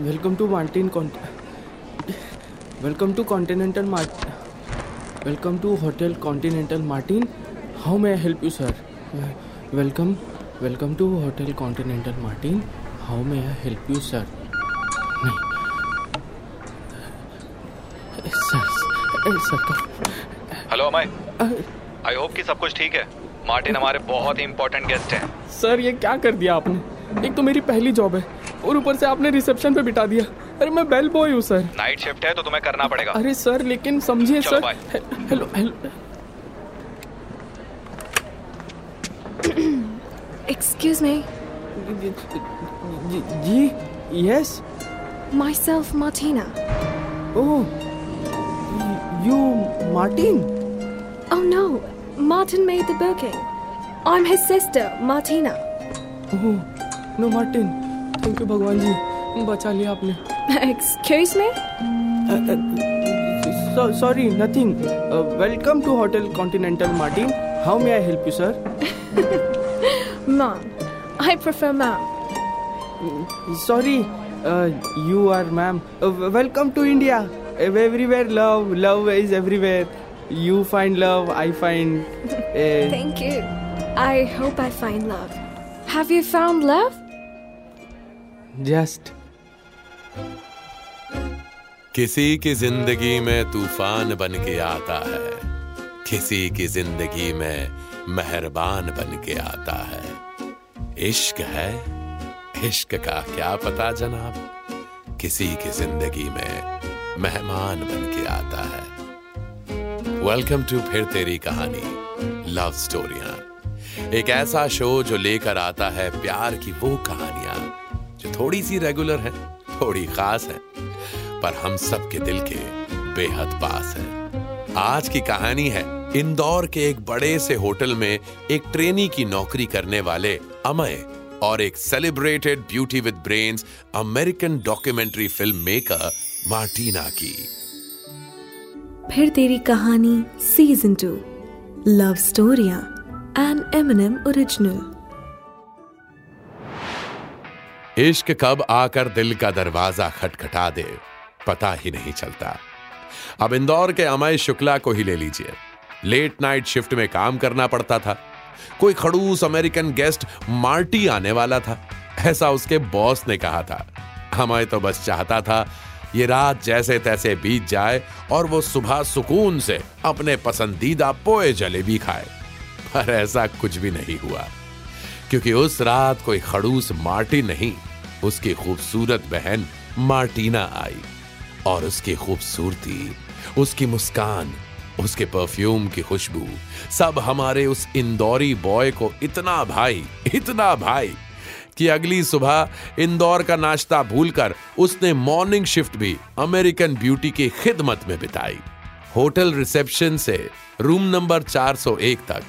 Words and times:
Welcome 0.00 0.34
to 0.36 0.46
Martin 0.46 0.88
welcome 2.82 3.12
to 3.12 3.22
Continental 3.24 3.84
welcome 5.26 5.58
to 5.58 5.74
hotel 5.74 6.14
Continental 6.14 6.82
Martin 6.82 7.28
how 7.84 7.96
may 7.98 8.10
I 8.12 8.18
help 8.20 8.44
you 8.44 8.50
sir 8.50 8.74
welcome 9.74 10.14
welcome 10.62 10.94
to 10.94 11.08
hotel 11.20 11.52
Continental 11.52 12.20
Martin 12.22 12.62
how 13.02 13.22
may 13.22 13.38
I 13.38 13.54
help 13.62 13.90
you 13.90 14.00
sir 14.00 14.26
hello 20.72 20.84
Amay 20.84 21.08
I 22.06 22.14
hope 22.14 22.34
कि 22.34 22.42
सब 22.42 22.58
कुछ 22.58 22.74
ठीक 22.76 22.94
है। 22.94 23.06
Martin 23.48 23.76
हमारे 23.76 23.98
बहुत 24.08 24.38
ही 24.38 24.44
important 24.44 24.86
guest 24.86 25.12
हैं। 25.12 25.50
Sir 25.52 25.80
ये 25.80 25.92
क्या 25.94 26.16
कर 26.16 26.32
दिया 26.34 26.54
आपने? 26.54 27.26
एक 27.26 27.34
तो 27.34 27.42
मेरी 27.42 27.60
पहली 27.62 27.92
जॉब 27.92 28.16
है। 28.16 28.24
और 28.64 28.76
ऊपर 28.76 28.96
से 28.96 29.06
आपने 29.06 29.30
रिसेप्शन 29.30 29.74
पे 29.74 29.82
बिठा 29.82 30.06
दिया। 30.06 30.24
अरे 30.60 30.70
मैं 30.70 30.88
बेल 30.88 31.08
बॉय 31.16 31.30
हूँ 31.32 31.40
सर 31.48 31.68
नाइट 31.78 32.00
शिफ्ट 32.00 32.24
है 32.24 32.32
तो 32.34 32.42
तुम्हें 32.42 32.62
करना 32.64 32.86
पड़ेगा। 32.94 33.12
अरे 33.12 33.34
सर 33.34 33.62
लेकिन 33.72 34.00
समझिए 34.08 34.40
sir 34.42 34.72
hello 35.30 35.48
hello 35.56 35.72
Excuse 40.48 41.00
me, 41.02 41.14
ji- 43.44 43.72
yes 44.28 44.60
myself 45.40 45.92
Martina. 46.02 46.44
Oh 47.42 47.64
you 49.26 49.38
Martin 49.94 50.44
Oh 51.34 51.40
no, 51.52 51.62
Martin 52.32 52.64
made 52.66 52.86
the 52.90 52.94
booking. 53.00 53.36
I'm 54.10 54.24
his 54.32 54.44
sister, 54.50 54.84
Martina. 55.10 55.54
Oh 56.34 57.20
no 57.20 57.28
Martin 57.28 57.66
thank 58.26 58.40
you 58.40 58.46
भगवान 58.46 58.78
जी 58.80 59.42
बचा 59.46 59.72
लिया 59.72 59.90
आपने 59.90 60.14
Excuse 60.72 61.34
me? 61.40 61.48
Sorry 64.00 64.28
nothing 64.38 64.74
welcome 65.40 65.80
to 65.82 65.94
hotel 65.96 66.26
Continental 66.36 66.92
Martin 66.98 67.30
how 67.66 67.78
may 67.78 67.92
I 67.92 68.02
help 68.02 68.24
you 68.26 68.32
sir 68.32 68.64
sorry 73.64 73.96
uh, 74.52 74.66
you 75.08 75.24
are 75.38 75.44
ma'am 75.58 75.80
uh, 76.06 76.14
welcome 76.40 76.78
to 76.78 76.86
india 76.96 77.24
Uh, 77.64 77.66
everywhere 77.82 78.24
love 78.38 78.72
love 78.84 79.06
is 79.12 79.30
everywhere 79.36 79.84
you 80.46 80.58
find 80.72 80.98
love 81.04 81.30
i 81.44 81.46
find 81.62 82.20
uh, 82.32 82.66
Thank 82.96 83.22
you. 83.26 83.38
I 84.08 84.24
hope 84.36 84.62
I 84.66 84.70
find 84.82 85.08
love. 85.14 85.40
Have 85.94 86.16
you 86.16 86.22
found 86.34 86.66
love? 86.74 87.02
Just 88.64 89.10
किसी 91.94 92.36
की 92.38 92.54
ज़िंदगी 92.54 93.20
में 93.20 93.50
तूफ़ान 93.52 94.14
बन 94.14 94.32
के 94.32 94.58
आता 94.58 94.98
है। 95.08 95.30
किसी 96.08 96.50
की 96.50 96.66
ज़िंदगी 96.66 97.32
में 97.32 97.68
मेहरबान 98.08 98.86
बन 98.86 99.22
के 99.26 99.34
आता 99.34 99.72
है। 99.72 100.04
इश्क 101.08 101.40
है? 101.40 101.84
इश्क 102.68 102.94
का 102.94 103.20
क्या 103.34 103.56
पता 103.56 103.92
जनाब? 103.92 104.34
किसी 105.20 105.46
की 105.46 105.70
ज़िंदगी 105.70 106.24
में 106.24 106.80
मेहमान 107.18 107.80
बन 107.80 108.12
के 108.16 108.26
आता 108.26 108.62
है। 108.62 108.84
वेलकम 110.20 110.62
टू 110.62 110.80
फिर 110.80 111.04
तेरी 111.04 111.38
कहानी 111.38 112.52
लव 112.52 112.72
स्टोरिया 112.72 113.36
एक 114.18 114.28
ऐसा 114.28 114.68
शो 114.68 115.02
जो 115.02 115.16
लेकर 115.16 115.58
आता 115.58 115.88
है 115.90 116.10
प्यार 116.22 116.54
की 116.54 116.72
वो 116.72 116.96
कहानियाँ 116.96 117.34
जो 117.35 117.35
थोड़ी 118.38 118.62
सी 118.62 118.78
रेगुलर 118.78 119.18
है, 119.18 119.32
थोड़ी 119.80 120.04
खास 120.06 120.44
है, 120.44 120.60
पर 121.42 121.54
हम 121.54 121.76
सब 121.76 122.08
के 122.10 122.18
दिल 122.18 122.40
के 122.40 122.58
बेहद 123.14 123.58
पास 123.62 123.96
है। 123.96 124.74
आज 124.78 125.08
की 125.08 125.20
कहानी 125.20 125.68
है 125.68 125.84
इंदौर 126.16 126.66
के 126.66 126.80
एक 126.80 127.00
बड़े 127.06 127.38
से 127.38 127.54
होटल 127.54 127.94
में 127.94 128.18
एक 128.50 128.62
ट्रेनी 128.72 129.06
की 129.08 129.24
नौकरी 129.24 129.66
करने 129.66 130.00
वाले 130.00 130.34
अमय 130.66 131.04
और 131.42 131.60
एक 131.60 131.76
celebrated 131.76 132.60
beauty 132.70 133.00
with 133.00 133.14
brains 133.24 133.64
American 133.94 134.58
documentary 134.58 135.28
film 135.28 135.56
maker 135.56 136.10
Martina 136.48 137.08
की। 137.18 137.34
फिर 139.14 139.28
Teri 139.28 139.58
Kahani 139.66 140.22
season 140.46 140.94
two 140.94 141.08
love 141.88 142.14
स्टोरिया 142.14 142.76
N 143.38 143.64
M 143.74 144.00
M 144.00 144.18
original 144.28 144.80
इश्क 147.98 148.30
कब 148.30 148.64
आकर 148.70 149.08
दिल 149.08 149.34
का 149.34 149.50
दरवाज़ा 149.50 150.08
खटखटा 150.10 150.70
दे, 150.70 150.84
पता 151.46 151.72
ही 151.72 151.90
नहीं 151.90 152.12
चलता। 152.12 152.58
अब 153.40 153.54
इंदौर 153.54 153.92
के 153.92 154.02
अमय 154.02 154.36
शुक्ला 154.36 154.78
को 154.78 154.92
ही 154.92 155.04
ले 155.04 155.16
लीजिए। 155.16 155.52
लेट 156.04 156.42
नाइट 156.42 156.66
शिफ्ट 156.66 156.94
में 156.94 157.08
काम 157.08 157.38
करना 157.38 157.66
पड़ता 157.66 157.98
था। 157.98 158.16
कोई 158.80 158.94
खड़ूस 158.94 159.44
अमेरिकन 159.44 159.92
गेस्ट 159.92 160.26
मार्टी 160.48 161.06
आने 161.06 161.32
वाला 161.32 161.60
था। 161.60 161.78
ऐसा 162.18 162.50
उसके 162.50 162.78
बॉस 162.78 163.22
ने 163.28 163.36
कहा 163.36 163.62
था। 163.62 163.86
अमय 164.32 164.64
तो 164.64 164.80
बस 164.80 165.04
चाहता 165.04 165.40
था, 165.40 165.66
ये 166.14 166.26
रात 166.26 166.62
जैसे 166.64 166.98
तैसे 166.98 167.34
बीत 167.36 167.66
जाए 167.66 168.02
और 168.32 168.46
वो 168.46 168.60
सुबह 168.60 169.02
सुकून 169.02 169.60
से 169.60 169.80
अपने 170.04 170.36
पसंदीदा 170.36 171.12
पोए 171.12 171.52
जलेबी 171.52 171.98
खाए। 171.98 172.26
पर 172.94 173.10
ऐसा 173.10 173.46
कुछ 173.46 173.76
भी 173.76 173.90
नहीं 173.90 174.18
हुआ। 174.18 174.46
क्योंकि 175.30 175.52
उस 175.52 175.80
रात 175.80 176.22
कोई 176.22 176.38
खड़ूस 176.38 176.92
मार्टी 176.92 177.42
नहीं, 177.42 177.72
उसकी 178.24 178.54
खूबसूरत 178.54 179.24
बहन 179.30 179.66
मार्टीना 179.98 180.70
आई। 180.74 180.96
और 181.66 181.84
उसकी 181.84 182.14
खूबसूरती, 182.14 183.16
उसकी 183.58 183.86
मुस्कान, 183.86 184.52
उसके 185.00 185.24
परफ्यूम 185.24 185.88
की 185.88 186.02
खुशबू, 186.02 186.46
सब 186.90 187.18
हमारे 187.18 187.66
उस 187.66 187.86
इंदौरी 187.96 188.54
बॉय 188.54 188.90
को 188.90 189.12
इतना 189.22 189.64
भाई 189.64 190.04
इतना 190.34 190.74
भाई, 190.74 191.14
कि 191.76 191.88
अगली 191.88 192.24
सुबह 192.24 192.68
इंदौर 192.98 193.42
का 193.42 193.56
नाश्ता 193.56 194.02
भूलकर 194.02 194.54
उसने 194.78 195.12
मॉर्निंग 195.12 195.66
शिफ्ट 195.66 195.96
भी 195.96 196.16
अमेरिकन 196.38 196.94
ब्यूटी 196.94 197.30
की 197.30 197.48
खिदमत 197.48 198.00
में 198.08 198.18
बिताई। 198.18 198.58
होटल 199.16 199.54
रिसेप्शन 199.54 200.16
से 200.16 200.50
रूम 200.80 201.02
नंबर 201.02 201.42
401 201.42 202.18
तक 202.28 202.42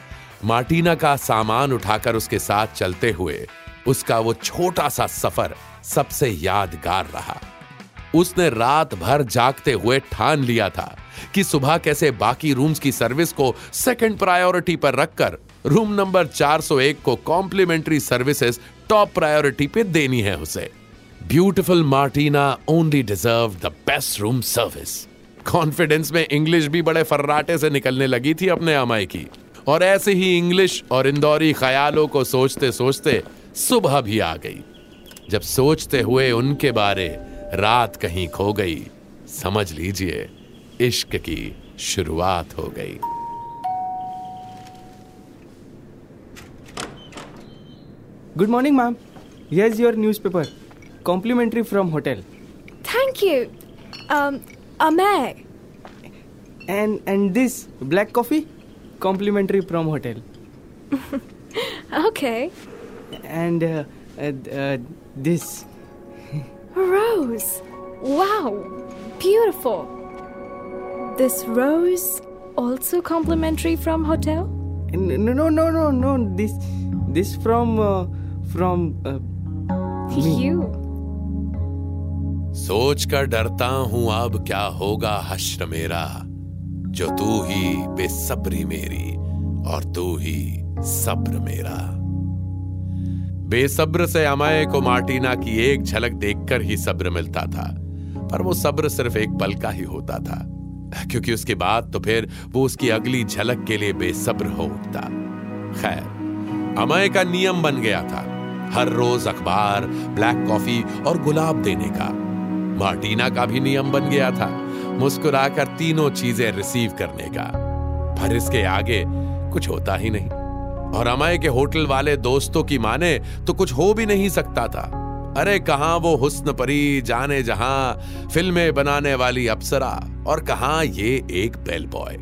मार्टिना 0.46 0.96
का 0.96 1.16
सामान 1.16 1.74
उठाकर 1.74 2.16
उसके 2.16 2.40
साथ 2.40 2.68
चलते 2.68 3.12
हुए 3.12 3.48
उसका 3.88 4.20
वो 4.20 4.34
छोटा 4.34 4.90
सा 4.90 5.08
सफ़र 5.08 5.56
सबसे 5.84 6.30
यादगार 6.30 7.06
रहा। 7.06 7.42
उसने 8.16 8.50
रात 8.50 8.96
भर 8.96 9.22
जागते 9.22 9.72
हुए 9.72 10.00
ठान 10.00 10.44
लिया 10.44 10.70
था 10.70 10.98
कि 11.34 11.44
सुबह 11.44 11.78
कैसे 11.78 12.12
बाकी 12.12 12.54
रूम्स 12.54 12.80
की 12.80 12.92
सर्विस 12.92 13.34
को 13.34 13.56
सेकंड 13.74 14.18
प्रायोरिटी 14.18 14.76
पर 14.76 14.96
रखकर 14.96 15.38
रूम 15.66 15.94
नंबर 15.94 16.28
401 16.28 17.02
को 17.02 17.16
कॉम्प्लीमेंट्री 17.16 18.00
सर्विसेज़ 18.00 18.60
टॉप 18.90 19.12
प्रायोरिटी 19.16 19.68
पे 19.68 19.84
देनी 19.84 20.22
है 20.22 20.38
उसे। 20.38 20.72
Beautiful 21.28 21.84
Martina 21.84 22.58
only 22.68 23.04
deserve 23.04 23.56
the 23.64 23.66
best 23.66 24.20
room 24.22 24.42
service 24.42 25.08
confidence 25.52 26.12
में 26.12 26.28
इंग्लिश 26.28 26.68
भी 26.68 26.82
बड़े 26.82 27.04
फर्राटे 27.04 27.58
से 27.58 27.70
निकलने 27.70 28.08
लगी 28.08 28.34
थी 28.34 28.48
अपने 28.48 28.76
अमाई 28.76 29.06
की। 29.06 29.28
और 29.68 29.84
ऐसे 29.84 30.14
ही 30.14 30.38
इंग्लिश 30.38 30.84
और 30.92 31.08
इंदौरी 31.08 31.52
ख्यालों 31.54 32.08
को 32.08 32.24
सोचते 32.24 32.72
सोचते 32.72 33.22
सुबह 33.56 34.00
भी 34.02 34.20
आ 34.20 34.36
गई। 34.36 34.64
जब 35.30 35.42
सोचते 35.42 36.02
हुए 36.02 36.30
उनके 36.32 36.72
बारे 36.72 37.08
रात 37.54 37.96
कहीं 37.96 38.28
खो 38.28 38.52
गई 38.54 38.80
समझ 39.34 39.72
लीजिए 39.72 40.30
इश्क 40.82 41.16
की 41.16 41.56
शुरुआत 41.80 42.58
हो 42.58 42.72
गई। 42.78 42.98
Good 48.38 48.50
morning 48.50 48.78
ma'am 48.78 48.96
yes 49.54 49.80
your 49.80 49.96
newspaper 50.22 50.48
complimentary 51.06 51.62
from 51.62 51.88
hotel 51.88 52.24
thank 52.88 53.24
you 53.24 53.44
Amay 54.82 55.14
and 56.70 57.00
and 57.08 57.32
this 57.32 57.66
black 57.84 58.12
coffee 58.12 58.46
complimentary 59.00 59.62
from 59.62 59.88
hotel 59.88 60.16
Okay. 62.08 62.52
and 63.24 63.64
uh, 63.64 63.84
uh, 64.20 64.32
uh, 64.52 64.78
this 65.16 65.66
Rose. 66.76 67.62
Wow. 68.02 68.50
Beautiful. 69.20 69.88
This 71.18 71.44
rose 71.46 72.22
also 72.56 73.02
complimentary 73.02 73.76
from 73.76 74.04
hotel? 74.06 74.46
no 74.94 75.34
no 75.34 75.50
no 75.50 75.70
no 75.72 75.90
no 75.92 76.36
this 76.36 76.52
this 77.10 77.36
from 77.36 77.80
uh, 77.80 78.06
from 78.54 78.96
uh, 79.06 79.20
You. 80.16 80.62
सोच 82.58 83.06
कर 83.12 83.26
डरता 83.34 83.68
हूँ 83.92 84.08
अब 84.14 84.46
क्या 84.48 84.62
होगा 84.78 85.16
हश्र 85.30 85.66
मेरा 85.74 86.04
जो 86.88 87.08
तू 87.10 87.42
ही 87.44 87.76
बेसब्री 87.96 88.64
मेरी 88.66 89.16
और 89.70 89.84
तू 89.96 90.16
ही 90.18 90.64
सब्र 90.86 91.40
मेरा। 91.40 91.78
बेसब्र 93.48 94.06
से 94.08 94.26
अमय 94.26 94.66
को 94.72 94.82
मार्टिना 94.82 95.34
की 95.36 95.58
एक 95.62 95.84
झलक 95.84 96.12
देखकर 96.12 96.62
ही 96.62 96.78
सब्र 96.78 97.10
मिलता 97.10 97.42
था, 97.42 97.68
पर 98.32 98.42
वो 98.42 98.54
सब्र 98.54 98.90
सिर्फ़ 98.90 99.18
एक 99.18 99.30
पल 99.32 99.54
का 99.54 99.70
ही 99.70 99.84
होता 99.84 100.18
था, 100.18 100.42
क्योंकि 101.12 101.34
उसके 101.34 101.56
बाद 101.56 101.92
तो 101.94 102.00
फिर 102.00 102.30
वो 102.52 102.64
उसकी 102.64 102.90
अगली 102.90 103.24
झलक 103.24 103.64
के 103.68 103.78
लिए 103.78 103.94
बेसब्र 103.94 104.46
हो 104.48 104.64
उठता। 104.64 105.02
खैर 105.82 106.16
अमय 106.80 107.10
का 107.10 107.24
नियम 107.24 107.62
बन 107.62 107.82
गया 107.82 108.02
था, 108.04 108.22
हर 108.74 108.90
रोज 108.90 109.28
अखबार, 109.28 109.86
ब्लैक 110.16 110.48
कॉफ़ी 110.48 110.84
और 111.08 111.22
गुलाब 111.24 111.62
देने 111.64 111.90
का। 111.90 112.10
मार्टिना 112.80 113.30
का 113.30 113.46
भी 113.46 113.60
नियम 113.60 113.92
बन 113.92 114.10
गया 114.10 114.32
था। 114.32 114.48
मुस्कुराकर 114.98 115.68
तीनों 115.78 116.10
चीज़ें 116.12 116.52
रिसीव 116.52 116.92
करने 116.92 117.30
का। 117.30 117.52
पर 118.20 118.36
इसके 118.36 118.64
आगे 118.66 119.04
कुछ 119.52 119.68
होता 119.70 119.96
ही 119.96 120.10
नहीं। 120.10 120.30
और 120.90 121.08
अमय 121.08 121.38
के 121.38 121.48
होटल 121.48 121.86
वाले 121.88 122.16
दोस्तों 122.18 122.64
की 122.64 122.80
माने 122.80 123.18
तो 123.48 123.54
कुछ 123.54 123.74
हो 123.74 123.94
भी 123.94 124.06
नहीं 124.06 124.30
सकता 124.30 124.68
था। 124.68 124.84
अरे 125.38 125.60
कहा 125.60 125.96
वो 125.96 126.16
हुस्न 126.16 126.54
परी 126.54 127.02
जाने 127.02 127.42
जहाँ 127.44 128.28
फ़िल्में 128.34 128.74
बनाने 128.74 129.14
वाली 129.16 129.48
अप्सरा, 129.48 129.94
और 130.28 130.44
कहा 130.44 130.82
ये 130.82 131.16
एक 131.34 131.58
बेल 131.58 131.86
बॉय 131.86 132.18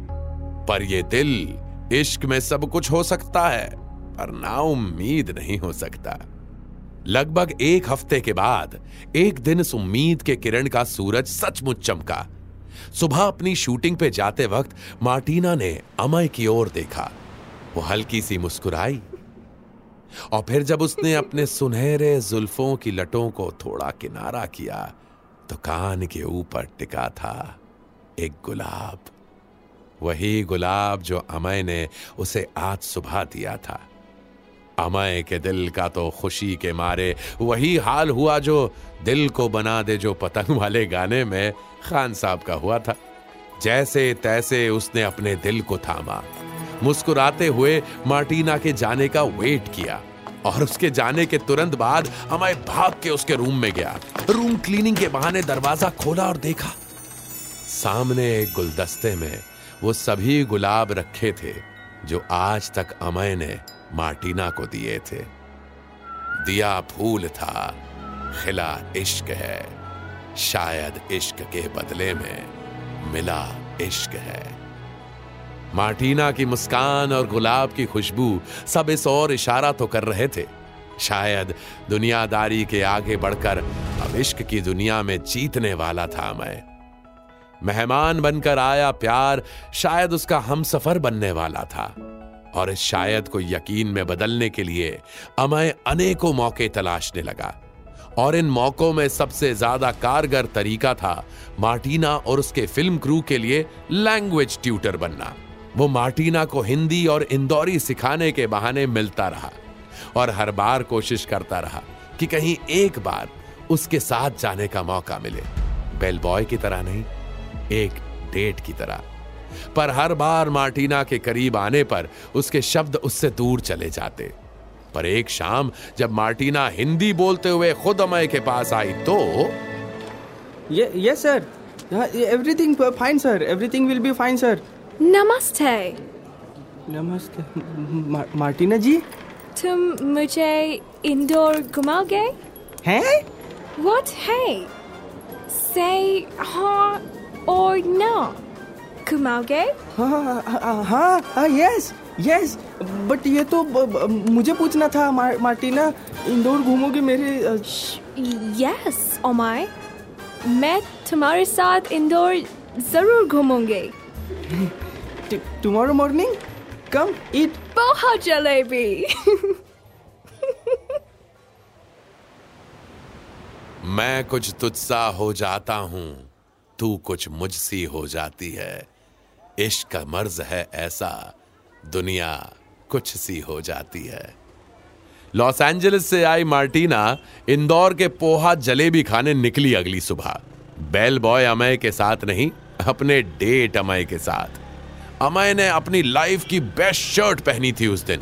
पर 0.68 0.83
ये 0.83 1.01
दिल 1.04 1.98
इश्क 1.98 2.25
में 2.25 2.39
सब 2.39 2.69
कुछ 2.69 2.92
हो 2.92 3.04
सकता 3.04 3.48
है, 3.50 3.69
पर 4.18 4.31
ना 4.33 4.60
उम्मीद 4.60 5.36
नहीं 5.39 5.57
हो 5.57 5.74
सकता। 5.74 6.19
लगभग 7.07 7.51
एक 7.62 7.89
हफ़्ते 7.89 8.19
के 8.22 8.33
बाद, 8.33 8.80
एक 9.16 9.39
दिन 9.39 9.60
इस 9.60 9.74
उम्मीद 9.75 10.22
के 10.22 10.36
किरण 10.36 10.68
का 10.68 10.83
सूरज 10.83 11.25
सचमुच 11.25 11.86
चमका। 11.86 12.25
सुबह 12.94 13.18
अपनी 13.18 13.56
शूटिंग 13.56 13.98
पे 13.98 14.10
जाते 14.10 14.45
वक्त 14.45 14.75
मार्टिना 15.04 15.56
ने 15.56 15.81
अमय 16.00 16.27
की 16.27 16.48
ओर 16.48 16.69
देखा। 16.69 17.12
वो 17.75 17.81
हल्की 17.81 18.22
सी 18.22 18.38
मुस्कुराई 18.38 19.01
और 20.31 20.42
फिर 20.42 20.63
जब 20.63 20.81
उसने 20.81 21.13
अपने 21.24 21.45
सुनहरे 21.45 22.22
जुल्फों 22.22 22.75
की 22.75 22.92
लटों 22.92 23.30
को 23.30 23.51
थोड़ा 23.51 23.92
किनारा 23.92 24.45
किया 24.45 24.94
तो 25.50 25.56
कान 25.56 26.07
के 26.07 26.24
ऊपर 26.24 26.66
टिका 26.80 27.10
था 27.10 27.60
एक 28.19 28.33
गुलाब। 28.45 29.00
वही 30.01 30.44
गुलाब 30.44 31.01
जो 31.01 31.18
अमय 31.18 31.63
ने 31.63 31.89
उसे 32.19 32.48
आज 32.57 32.80
सुबह 32.80 33.24
दिया 33.24 33.57
था। 33.57 33.89
अमय 34.80 35.24
के 35.30 35.39
दिल 35.39 35.69
का 35.69 35.88
तो 35.88 36.10
खुशी 36.10 36.56
के 36.56 36.74
मारे, 36.74 37.16
वही 37.42 37.75
हाल 37.77 38.10
हुआ 38.10 38.38
जो 38.39 38.74
दिल 39.04 39.27
को 39.30 39.48
बना 39.50 39.81
दे 39.81 39.98
जो 39.98 40.13
पतंग 40.13 40.57
वाले 40.57 40.86
गाने 40.86 41.24
में 41.25 41.54
खान 41.86 42.13
साहब 42.13 42.42
का 42.42 42.54
हुआ 42.54 42.80
था। 42.80 42.95
जैसे 43.63 44.13
तैसे 44.13 44.68
उसने 44.69 45.01
अपने 45.04 45.36
दिल 45.36 45.62
को 45.62 45.77
थामा। 45.77 46.22
मुस्कुराते 46.83 47.48
हुए 47.48 47.81
मार्टिना 48.07 48.57
के 48.57 48.74
जाने 48.74 49.07
का 49.07 49.24
वेट 49.24 49.68
किया 49.75 50.01
और 50.45 50.63
उसके 50.63 50.89
जाने 50.89 51.25
के 51.25 51.38
तुरंत 51.38 51.75
बाद 51.75 52.10
अमय 52.31 52.54
भाग 52.68 52.95
के 53.04 53.10
उसके 53.10 53.36
रूम 53.36 53.56
में 53.56 53.72
गया। 53.72 54.00
रूम 54.30 54.56
क्लीनिंग 54.57 54.98
के 54.98 55.07
बहाने 55.07 55.42
दरवाज़ा 55.42 55.89
खोला 56.00 56.27
और 56.27 56.38
देखा। 56.38 56.69
सामने 57.68 58.25
एक 58.39 58.54
गुलदस्ते 58.54 59.16
में 59.16 59.39
वो 59.83 59.94
सभी 59.94 60.44
गुलाब 60.44 60.92
रखे 60.92 61.31
थे 61.31 61.54
जो 62.07 62.24
आज 62.31 62.72
तक 62.72 62.92
अमय 63.01 63.36
ने 63.36 63.57
मार्टिना 63.95 64.50
को 64.50 64.65
दिए 64.65 65.00
थे। 65.00 65.19
दिया 66.45 66.81
फूल 66.81 67.27
था। 67.27 67.75
खिला 68.44 68.80
इश्क 68.97 69.25
है। 69.25 69.65
शायद 70.38 71.01
इश्क 71.12 71.36
के 71.36 71.68
बदले 71.68 72.13
में 72.13 72.45
मिला 73.12 73.47
इश्क 73.81 74.12
है। 74.12 74.56
मार्टिना 75.75 76.31
की 76.31 76.45
मुस्कान 76.45 77.13
और 77.13 77.27
गुलाब 77.27 77.71
की 77.71 77.86
खुशबू 77.86 78.42
सब 78.68 78.89
इस 78.89 79.07
और 79.07 79.31
इशारा 79.31 79.71
तो 79.71 79.88
कर 79.88 80.03
रहे 80.03 80.27
थे। 80.27 80.45
शायद 81.00 81.56
दुनियादारी 81.89 82.65
के 82.65 82.81
आगे 82.81 83.18
बढ़कर 83.18 83.57
अब 84.03 84.15
इश्क 84.15 84.41
की 84.41 84.62
दुनिया 84.62 85.03
में 85.03 85.24
जीतने 85.24 85.74
वाला 85.74 86.07
था 86.07 86.33
मैं। 86.33 86.63
मेहमान 87.63 88.21
बनकर 88.21 88.59
आया 88.59 88.91
प्यार, 88.91 89.44
शायद 89.74 90.13
उसका 90.13 90.39
हम 90.39 90.63
सफ़र 90.63 91.00
बनने 91.00 91.31
वाला 91.31 91.63
था। 91.63 91.95
और 92.56 92.69
इस 92.72 92.80
शायद 92.81 93.28
को 93.28 93.40
यकीन 93.42 93.88
में 93.88 94.06
बदलने 94.07 94.50
के 94.50 94.63
लिए 94.63 95.00
अमय 95.40 95.74
अनेकों 95.88 96.34
मौके 96.34 96.68
तलाशने 96.69 97.22
लगा। 97.22 97.54
और 98.18 98.36
इन 98.36 98.50
मौकों 98.50 98.92
में 98.94 99.07
सबसे 99.10 99.54
ज़्यादा 99.54 99.92
कारगर 99.94 100.46
तरीका 100.46 100.94
था 100.94 101.24
मार्टिना 101.60 102.16
और 102.18 102.40
उसके 102.40 102.66
फ़िल्म 102.66 102.98
क्रू 102.98 103.19
के 103.22 103.38
लिए 103.38 103.66
लैंग्वेज 103.92 104.57
ट्यूटर 104.63 104.98
बनना। 104.98 105.34
वो 105.78 105.88
मार्टिना 105.88 106.44
को 106.46 106.62
हिंदी 106.62 107.06
और 107.07 107.24
इंदौरी 107.24 107.80
सिखाने 107.80 108.31
के 108.31 108.48
बहाने 108.48 108.86
मिलता 108.88 109.28
रहा 109.28 109.51
और 110.18 110.30
हर 110.30 110.51
बार 110.51 110.84
कोशिश 110.84 111.25
करता 111.25 111.60
रहा 111.60 111.81
कि 112.19 112.25
कहीं 112.25 112.56
एक 112.72 113.00
बार 113.00 113.30
उसके 113.72 114.00
साथ 114.00 114.40
जाने 114.40 114.68
का 114.68 114.84
मौका 114.84 115.19
मिले। 115.19 115.42
बेल 116.00 116.19
बॉय 116.19 116.46
की 116.46 116.58
तरह 116.58 116.81
नहीं, 116.81 117.04
एक 117.74 117.92
डेट 118.34 118.60
की 118.60 118.74
तरह। 118.74 119.01
पर 119.75 119.89
हर 119.89 120.13
बार 120.13 120.50
मार्टिना 120.50 121.03
के 121.03 121.18
करीब 121.19 121.57
आने 121.57 121.83
पर 121.83 122.09
उसके 122.36 122.62
शब्द 122.62 122.95
उससे 122.95 123.30
दूर 123.30 123.62
चले 123.62 123.89
जाते। 123.89 124.31
पर 124.95 125.06
एक 125.06 125.30
शाम 125.30 125.71
जब 125.97 126.12
मार्टिना 126.12 126.68
हिंदी 126.69 127.12
बोलते 127.13 127.50
हुए 127.50 127.74
खुद 127.74 128.01
अमय 128.01 128.27
के 128.27 128.39
पास 128.39 128.74
आई 128.74 128.94
तो 129.09 129.18
yes 130.71 131.21
sir 131.21 131.45
everything 132.15 132.75
fine 133.00 133.18
sir 133.18 133.44
everything 133.44 133.88
will 133.88 134.00
be 134.00 134.12
fine 134.12 134.38
sir 134.38 134.62
नमस्ते। 135.01 135.95
नमस्ते। 136.89 137.44
मार्टिना 138.38 138.77
जी? 138.77 138.98
तुम 139.62 140.07
मुझे 140.07 140.81
इंदौर 141.06 141.62
घुमाओगे 141.75 142.25
हैं? 142.86 143.03
What? 143.80 144.09
है 144.09 144.68
Say 145.75 146.21
हाँ 146.39 147.01
और 147.50 147.77
ना। 147.88 148.13
घुमाओगे? 149.10 149.62
हाँ 149.98 150.10
हाँ 150.10 150.84
हाँ 150.84 151.22
हाँ 151.25 151.48
यस 151.50 151.94
यस 152.19 152.57
बट 152.81 153.28
ये 153.28 153.44
तो 153.44 153.63
ब, 153.63 153.86
ब, 153.86 154.07
मुझे 154.30 154.54
पूछना 154.54 154.88
था 154.88 155.10
मा, 155.12 155.31
मार्टिना 155.42 155.92
इंदौर 156.28 156.62
घूमोगे 156.62 157.02
मेरे 157.02 157.38
यस 158.62 159.19
ओमाय 159.25 159.68
मैं 160.48 160.81
तुम्हारे 161.10 161.46
साथ 161.46 161.92
इंदौर 161.92 162.36
ज़रूर 162.92 163.28
घूमूँगी। 163.28 163.81
टुमारो 165.63 165.94
मॉर्निंग 165.94 166.36
कम 166.94 167.13
ईट 167.36 167.54
बहुत 167.75 168.24
जलेबी। 168.24 169.06
मैं 173.88 174.24
कुछ 174.27 174.53
तुझसा 174.62 175.06
हो 175.18 175.32
जाता 175.34 175.75
हूँ 175.75 176.08
तू 176.79 176.96
कुछ 177.06 177.27
मुझसी 177.29 177.84
हो 177.84 178.06
जाती 178.08 178.51
है। 178.51 178.88
इश्क 179.59 179.88
का 179.88 180.05
मर्ज 180.05 180.41
है 180.41 180.69
ऐसा। 180.74 181.35
दुनिया 181.85 182.53
कुछ 182.89 183.17
सी 183.17 183.39
हो 183.39 183.62
जाती 183.62 184.03
है। 184.03 184.35
लॉस 185.35 185.62
एंजलिस 185.62 186.05
से 186.05 186.24
आई 186.24 186.43
मार्टिना 186.43 187.17
इंदौर 187.50 187.93
के 187.93 188.07
पोहा 188.07 188.55
जलेबी 188.55 189.03
खाने 189.03 189.33
निकली 189.33 189.74
अगली 189.74 190.01
सुबह। 190.01 190.41
बेल 190.79 191.19
बॉय 191.19 191.45
अमय 191.45 191.77
के 191.77 191.91
साथ 191.91 192.17
नहीं, 192.24 192.51
अपने 192.88 193.21
डेट 193.21 193.77
अमय 193.77 194.05
के 194.05 194.17
साथ। 194.17 194.59
अमय 195.21 195.53
ने 195.53 195.67
अपनी 195.67 196.01
लाइफ 196.01 196.43
की 196.43 196.59
बेस्ट 196.59 197.01
शर्ट 197.01 197.41
पहनी 197.41 197.71
थी 197.71 197.88
उस 197.88 198.03
दिन। 198.03 198.21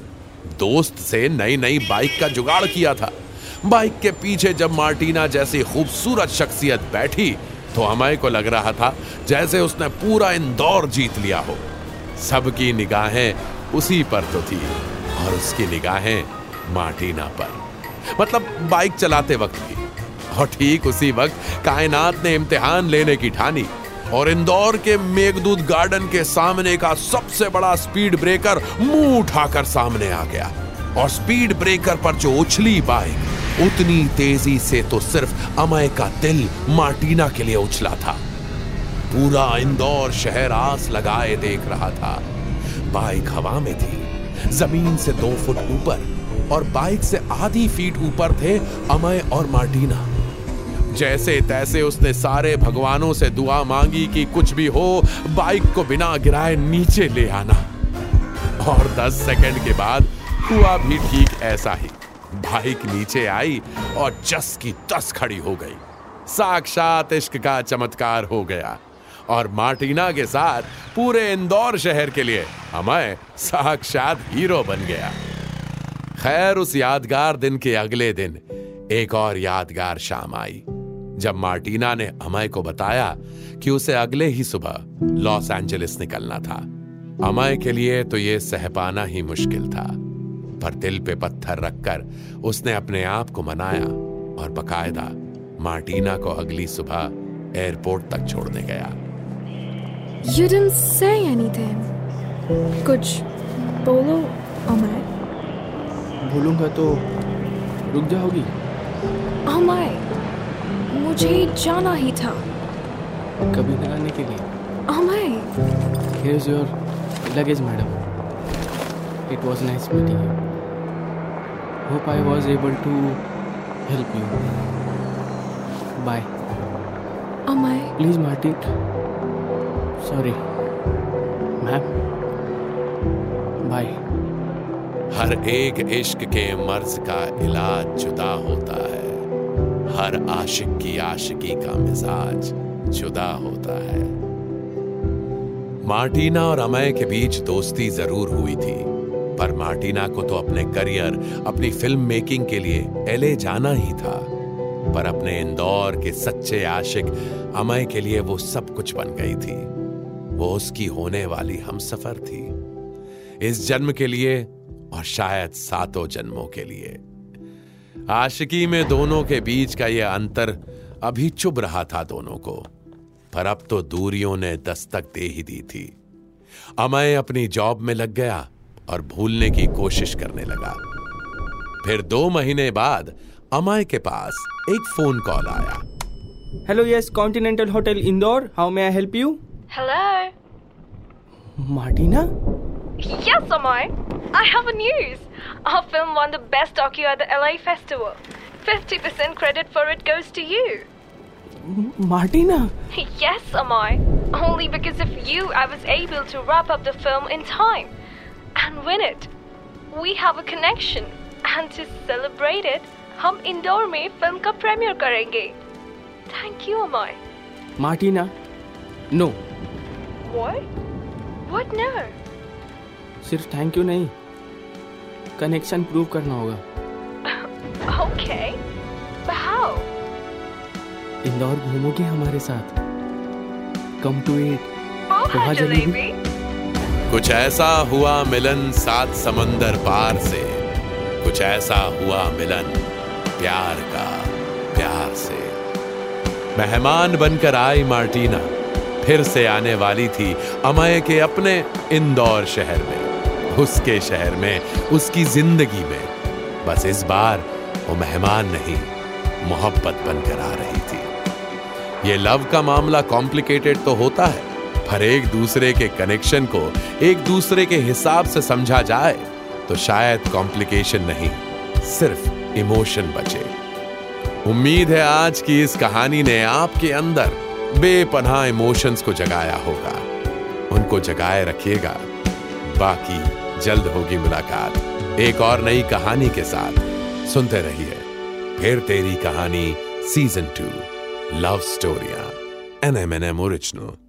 दोस्त 0.59 0.97
से 0.97 1.29
नई 1.29 1.57
नई 1.57 1.79
बाइक 1.79 2.19
का 2.19 2.27
जुगाड़ 2.27 2.65
किया 2.67 2.93
था। 2.93 3.11
बाइक 3.65 3.99
के 3.99 4.11
पीछे 4.11 4.53
जब 4.53 4.71
मार्टिना 4.71 5.27
जैसी 5.27 5.63
खूबसूरत 5.63 6.29
शख्सियत 6.29 6.81
बैठी 6.81 7.35
तो 7.75 7.83
अमय 7.83 8.15
को 8.15 8.29
लग 8.29 8.47
रहा 8.47 8.71
था 8.71 8.93
जैसे 9.27 9.59
उसने 9.59 9.87
पूरा 10.01 10.31
इंदौर 10.31 10.87
जीत 10.89 11.17
लिया 11.19 11.39
हो। 11.39 11.57
सबकी 12.21 12.71
निगाहें 12.73 13.33
उसी 13.73 14.03
पर 14.03 14.21
तो 14.23 14.41
थी 14.41 14.61
और 15.17 15.33
उसकी 15.33 15.67
निगाहें 15.67 16.23
मार्टिना 16.69 17.25
पर। 17.39 17.51
मतलब 18.21 18.47
बाइक 18.71 18.93
चलाते 18.93 19.35
वक्त 19.35 19.59
भी। 19.59 19.81
और 20.37 20.47
ठीक 20.47 20.85
उसी 20.87 21.11
वक्त 21.11 21.63
कायनात 21.65 22.23
ने 22.23 22.35
इम्तिहान 22.35 22.89
लेने 22.89 23.15
की 23.15 23.29
ठानी 23.29 23.65
और 24.13 24.29
इंदौर 24.29 24.77
के 24.77 24.97
मेघदूत 24.97 25.59
गार्डन 25.59 26.07
के 26.07 26.23
सामने 26.23 26.75
का 26.77 26.93
सबसे 26.93 27.49
बड़ा 27.49 27.75
स्पीड 27.75 28.19
ब्रेकर 28.19 28.61
मुँह 28.79 29.17
उठाकर 29.19 29.65
सामने 29.65 30.11
आ 30.11 30.23
गया। 30.23 30.51
और 30.97 31.09
स्पीड 31.09 31.53
ब्रेकर 31.53 31.95
पर 31.95 32.15
जो 32.15 32.31
उछली 32.31 32.81
बाइक 32.81 33.32
उतनी 33.53 34.07
तेज़ी 34.07 34.59
से 34.59 34.83
तो 34.83 34.99
सिर्फ़ 34.99 35.59
अमय 35.59 35.87
का 35.87 36.11
दिल 36.21 36.49
मार्टिना 36.69 37.27
के 37.27 37.43
लिए 37.43 37.55
उछला 37.55 37.89
था। 37.89 38.17
पूरा 39.05 39.57
इंदौर 39.57 40.11
शहर 40.11 40.51
आस 40.51 40.89
लगाए 40.89 41.35
देख 41.35 41.59
रहा 41.67 41.89
था। 41.89 42.23
बाइक 42.93 43.29
हवा 43.29 43.59
में 43.59 43.77
थी। 43.77 44.03
ज़मीन 44.49 44.97
से 44.97 45.11
दो 45.11 45.33
फुट 45.33 45.57
ऊपर 45.57 46.17
और 46.51 46.63
बाइक 46.63 47.03
से 47.03 47.21
आधी 47.31 47.67
फीट 47.67 47.97
ऊपर 47.97 48.31
थे 48.31 48.57
अमय 48.91 49.23
और 49.33 49.45
मार्टिना। 49.45 50.07
जैसे 50.93 51.41
तैसे 51.41 51.81
उसने 51.81 52.13
सारे 52.13 52.57
भगवानों 52.57 53.13
से 53.13 53.29
दुआ 53.29 53.63
मांगी 53.63 54.07
कि 54.07 54.25
कुछ 54.25 54.53
भी 54.53 54.67
हो, 54.67 55.01
बाइक 55.29 55.73
को 55.73 55.83
बिना 55.83 56.17
गिराए 56.17 56.55
नीचे 56.55 57.07
ले 57.07 57.29
आना। 57.29 57.65
और 58.71 58.95
10 58.99 59.13
सेकंड 59.13 59.63
के 59.63 59.73
बाद 59.73 60.07
हुआ 60.51 60.77
भी 60.77 60.97
ठीक 60.97 61.29
ऐसा 61.41 61.73
ही। 61.73 61.87
बाइक 62.45 62.85
नीचे 62.85 63.25
आई 63.25 63.61
और 63.97 64.21
जस 64.25 64.57
की 64.61 64.71
तस 64.91 65.11
खड़ी 65.11 65.37
हो 65.37 65.55
गई। 65.55 65.75
साक्षात 66.27 67.13
इश्क 67.13 67.37
का 67.37 67.61
चमत्कार 67.61 68.23
हो 68.23 68.43
गया 68.45 68.77
और 69.29 69.47
मार्टिना 69.47 70.11
के 70.11 70.25
साथ 70.25 70.61
पूरे 70.95 71.31
इंदौर 71.33 71.77
शहर 71.77 72.09
के 72.09 72.23
लिए 72.23 72.45
हमें 72.71 73.17
साक्षात 73.37 74.19
हीरो 74.29 74.63
बन 74.63 74.85
गया। 74.85 75.11
खैर, 76.19 76.55
उस 76.55 76.75
यादगार 76.75 77.37
दिन 77.37 77.57
के 77.57 77.75
अगले 77.75 78.11
दिन 78.13 78.39
एक 78.91 79.13
और 79.13 79.37
यादगार 79.37 79.97
शाम 79.97 80.35
आई, 80.35 80.63
जब 81.17 81.35
मार्टिना 81.35 81.93
ने 81.95 82.05
अमय 82.21 82.47
को 82.47 82.63
बताया 82.63 83.15
कि 83.63 83.69
उसे 83.69 83.93
अगले 83.93 84.25
ही 84.25 84.43
सुबह 84.43 84.77
लॉस 85.03 85.51
एंजलिस 85.51 85.99
निकलना 85.99 86.39
था। 86.39 86.61
अमय 87.27 87.57
के 87.57 87.71
लिए 87.71 88.03
तो 88.03 88.17
ये 88.17 88.39
सह 88.39 88.67
पाना 88.69 89.03
ही 89.03 89.21
मुश्किल 89.21 89.69
था। 89.69 89.87
पर 90.63 90.73
दिल 90.85 90.99
पे 91.05 91.15
पत्थर 91.23 91.59
रखकर 91.65 92.03
उसने 92.51 92.73
अपने 92.73 93.03
आप 93.17 93.29
को 93.37 93.43
मनाया 93.43 93.85
और 94.43 94.51
बकायदा 94.57 95.09
मार्टिना 95.63 96.15
को 96.25 96.29
अगली 96.43 96.67
सुबह 96.67 97.59
एयरपोर्ट 97.61 98.09
तक 98.13 98.27
छोड़ने 98.29 98.63
गया 98.71 98.91
You 100.35 100.45
didn't 100.51 100.75
say 100.81 101.15
anything. 101.29 101.79
कुछ 102.87 103.09
बोलो 103.87 104.15
अमय 104.73 105.01
बोलूँगा 106.33 106.67
तो 106.77 106.85
रुक 107.93 108.07
जाओगी 108.11 108.43
अमय 109.53 109.89
मुझे 111.03 111.33
जाना 111.63 111.93
ही 112.03 112.11
था 112.21 112.31
कभी 113.55 113.75
न 113.75 113.91
आने 113.91 114.09
के 114.19 114.23
लिए 114.29 114.37
Amay 114.95 115.27
Here's 116.23 116.47
your 116.47 116.63
luggage, 117.37 117.61
madam. 117.61 117.89
It 119.31 119.43
was 119.43 119.61
nice 119.63 119.89
meeting 119.89 120.19
you. 120.19 120.42
Hope 121.93 122.07
I 122.07 122.21
was 122.21 122.45
able 122.47 122.75
to 122.83 122.93
help 123.87 124.13
you. 124.17 124.27
Bye. 126.05 126.23
Amay 127.49 127.81
Please, 127.97 128.17
Martin. 128.17 128.55
Sorry. 130.07 130.33
Ma'am. 131.67 131.85
Bye. 133.73 133.91
हर 135.17 135.33
एक 135.49 135.79
इश्क 135.99 136.23
के 136.31 136.45
मर्ज 136.63 136.97
का 137.09 137.19
इलाज 137.45 137.85
जुदा 138.03 138.31
होता 138.47 138.79
है 138.85 139.11
हर 139.97 140.17
आशिक 140.37 140.77
की 140.77 140.97
आशिकी 141.09 141.55
का 141.55 141.77
मिजाज 141.79 142.51
जुदा 142.99 143.29
होता 143.43 143.77
है 143.83 144.01
मार्टिना 145.87 146.47
और 146.47 146.59
अमय 146.59 146.91
के 146.99 147.05
बीच 147.05 147.39
दोस्ती 147.51 147.89
ज़रूर 147.99 148.33
हुई 148.35 148.55
थी 148.55 148.75
पर 149.43 149.51
मार्टिना 149.51 150.07
को 150.07 150.23
तो 150.23 150.35
अपने 150.35 150.63
करियर, 150.63 151.43
अपनी 151.47 151.71
फ़िल्म 151.71 151.99
मेकिंग 151.99 152.45
के 152.45 152.59
लिए 152.59 152.87
एले 153.09 153.35
जाना 153.35 153.73
ही 153.73 153.93
था। 153.93 154.27
पर 154.93 155.05
अपने 155.05 155.41
इंदौर 155.41 155.95
के 155.95 156.11
सच्चे 156.11 156.63
आशिक 156.63 157.05
अमय 157.55 157.85
के 157.85 158.01
लिए 158.01 158.19
वो 158.19 158.37
सब 158.37 158.75
कुछ 158.75 158.95
बन 158.95 159.03
गई 159.03 159.35
थी। 159.35 159.55
वो 160.37 160.49
उसकी 160.49 160.85
होने 160.85 161.25
वाली 161.25 161.57
हम 161.57 161.77
सफ़र 161.77 162.17
थी। 162.17 162.63
इस 163.47 163.67
जन्म 163.67 163.91
के 163.91 164.07
लिए 164.07 164.43
और 164.93 165.03
शायद 165.03 165.51
सातों 165.51 166.07
जन्मों 166.07 166.47
के 166.47 166.63
लिए। 166.63 166.99
आशिकी 168.09 168.67
में 168.67 168.87
दोनों 168.87 169.23
के 169.23 169.41
बीच 169.41 169.75
का 169.75 169.87
यह 169.87 170.07
अंतर 170.07 170.59
अभी 171.03 171.29
चुभ 171.29 171.59
रहा 171.59 171.83
था 171.83 172.03
दोनों 172.03 172.37
को। 172.37 172.63
पर 173.33 173.45
अब 173.45 173.59
तो 173.69 173.81
दूरियों 173.81 174.37
ने 174.37 174.57
दस्तक 174.57 175.03
दे 175.13 175.21
ही 175.21 175.43
दी 175.43 175.61
थी। 175.61 175.97
अमय 176.79 177.15
अपनी 177.15 177.47
जॉब 177.47 177.79
में 177.79 177.93
लग 177.93 178.13
गया। 178.13 178.49
और 178.89 179.01
भूलने 179.15 179.49
की 179.57 179.65
कोशिश 179.79 180.13
करने 180.21 180.43
लगा 180.45 180.73
फिर 181.85 182.01
दो 182.15 182.27
महीने 182.29 182.69
बाद 182.71 183.13
अमय 183.53 183.83
के 183.93 183.97
पास 184.07 184.45
एक 184.69 184.87
फ़ोन 184.95 185.19
कॉल 185.29 185.47
आया 185.57 185.81
Hello, 186.65 186.83
yes, 186.87 187.07
Continental 187.17 187.69
Hotel 187.75 187.97
Indore. 188.09 188.41
How 188.57 188.65
may 188.73 188.83
I 188.87 188.89
help 188.95 189.15
you? 189.19 189.29
Hello. 189.75 190.01
Martina? 191.77 192.21
Yes, 192.99 193.47
Amay. 193.57 193.79
I 194.41 194.43
have 194.51 194.67
a 194.67 194.73
news. 194.81 195.23
Our 195.65 195.81
film 195.93 196.13
won 196.19 196.29
the 196.35 196.41
best 196.53 196.75
docu 196.81 197.07
at 197.13 197.23
the 197.23 197.27
LA 197.39 197.49
Festival. 197.69 198.13
50% 198.67 199.35
credit 199.41 199.73
for 199.77 199.85
it 199.95 200.05
goes 200.11 200.29
to 200.37 200.43
you. 200.53 200.67
M- 201.63 201.91
Martina? 202.13 202.59
Yes, 203.25 203.41
Amay. 203.63 203.89
Only 204.51 204.67
because 204.67 204.99
of 205.07 205.17
you, 205.31 205.51
I 205.63 205.65
was 205.65 205.83
able 205.97 206.23
to 206.35 206.41
wrap 206.51 206.69
up 206.69 206.83
the 206.83 206.93
film 207.07 207.27
in 207.39 207.43
time 207.45 207.89
and 208.73 208.85
win 208.85 209.01
it. 209.01 209.27
We 210.01 210.13
have 210.15 210.37
a 210.37 210.43
connection, 210.43 211.05
and 211.45 211.69
to 211.71 211.85
celebrate 212.07 212.65
it, 212.65 212.81
हम 213.21 213.37
इंदौर 213.45 213.85
में 213.87 214.09
film 214.19 214.39
का 214.45 214.51
premiere 214.61 214.93
करेंगे 215.03 215.47
thank 216.33 216.67
you 216.69 216.79
Amay 216.83 217.13
Martina? 217.79 218.23
No. 219.11 219.27
What? 220.33 220.63
What 221.51 221.73
no? 221.79 221.89
सिर्फ़ 223.29 223.47
thank 223.53 223.77
you 223.77 223.83
नहीं 223.83 224.07
connection 225.39 225.83
prove 225.91 226.05
करना 226.15 226.39
होगा 226.41 226.59
Okay. 228.03 228.51
But 229.27 229.37
how? 229.45 229.69
Indore 231.27 231.55
घूमोगी 231.71 232.03
हमारे 232.03 232.39
साथ 232.49 232.75
come 234.03 234.21
to 234.27 234.37
eat 234.39 234.71
Oh, 235.13 235.53
jalebi? 235.53 236.42
कुछ 237.13 237.29
ऐसा 237.29 237.65
हुआ 237.89 238.11
मिलन 238.23 238.71
सात 238.71 239.13
समंदर 239.15 239.75
पार 239.77 240.17
से। 240.17 240.41
कुछ 241.23 241.41
ऐसा 241.41 241.75
हुआ 241.97 242.21
मिलन 242.29 242.69
प्यार 243.39 243.81
का 243.91 244.05
प्यार 244.73 245.13
से। 245.15 245.35
मेहमान 246.57 247.15
बनकर 247.17 247.55
आई 247.55 247.83
मार्टिना, 247.83 248.37
फिर 249.05 249.23
से 249.23 249.45
आने 249.47 249.75
वाली 249.75 250.07
थी 250.07 250.31
अमय 250.65 250.99
के 251.01 251.19
अपने 251.19 251.53
इंदौर 251.91 252.45
शहर 252.45 252.81
में 252.83 253.55
उसके 253.57 253.99
शहर 253.99 254.35
में, 254.35 254.59
उसकी 254.91 255.23
ज़िंदगी 255.25 255.83
में। 255.83 256.65
बस 256.67 256.85
इस 256.85 257.03
बार 257.03 257.43
वो 257.89 257.95
मेहमान 257.95 258.49
नहीं, 258.51 258.77
मोहब्बत 259.49 260.01
बनकर 260.07 260.39
आ 260.39 260.53
रही 260.53 260.81
थी। 260.81 262.09
ये 262.09 262.17
लव 262.17 262.47
का 262.51 262.61
मामला 262.61 263.01
कॉम्प्लिकेटेड 263.11 263.83
तो 263.85 263.93
होता 263.93 264.25
है। 264.25 264.52
पर 264.83 265.03
एक 265.03 265.25
दूसरे 265.27 265.71
के 265.73 265.87
कनेक्शन 265.97 266.45
को 266.45 266.71
एक 267.01 267.17
दूसरे 267.17 267.65
के 267.65 267.77
हिसाब 267.79 268.25
से 268.25 268.41
समझा 268.41 268.81
जाए 268.81 269.17
तो 269.69 269.75
शायद 269.75 270.27
कॉम्प्लिकेशन 270.27 271.01
नहीं, 271.01 271.29
सिर्फ़ 271.89 272.31
इमोशन 272.59 273.13
बचे। 273.17 273.45
उम्मीद 274.51 274.89
है 274.89 275.01
आज 275.01 275.41
की 275.41 275.61
इस 275.63 275.75
कहानी 275.75 276.23
ने 276.23 276.43
आपके 276.43 276.91
अंदर 276.91 277.31
बेपनाह 277.79 278.45
इमोशंस 278.45 279.01
को 279.01 279.13
जगाया 279.13 279.55
होगा। 279.57 279.95
उनको 280.75 280.99
जगाए 280.99 281.45
रखिएगा। 281.45 281.95
बाकी 282.77 283.19
जल्द 283.61 283.87
होगी 283.87 284.17
मुलाकात। 284.17 285.19
एक 285.19 285.41
और 285.41 285.61
नई 285.61 285.81
कहानी 285.91 286.29
के 286.29 286.43
साथ। 286.43 286.79
सुनते 287.33 287.61
रहिए। 287.61 287.97
फिर 288.59 288.79
Teri 288.79 289.15
Kahani 289.15 289.75
season 290.13 290.47
two 290.57 290.69
love 291.39 291.59
स्टोरिया 291.65 292.31
N 292.87 292.97
M 292.97 293.13
N 293.13 293.23
M 293.23 293.39
original. 293.39 294.02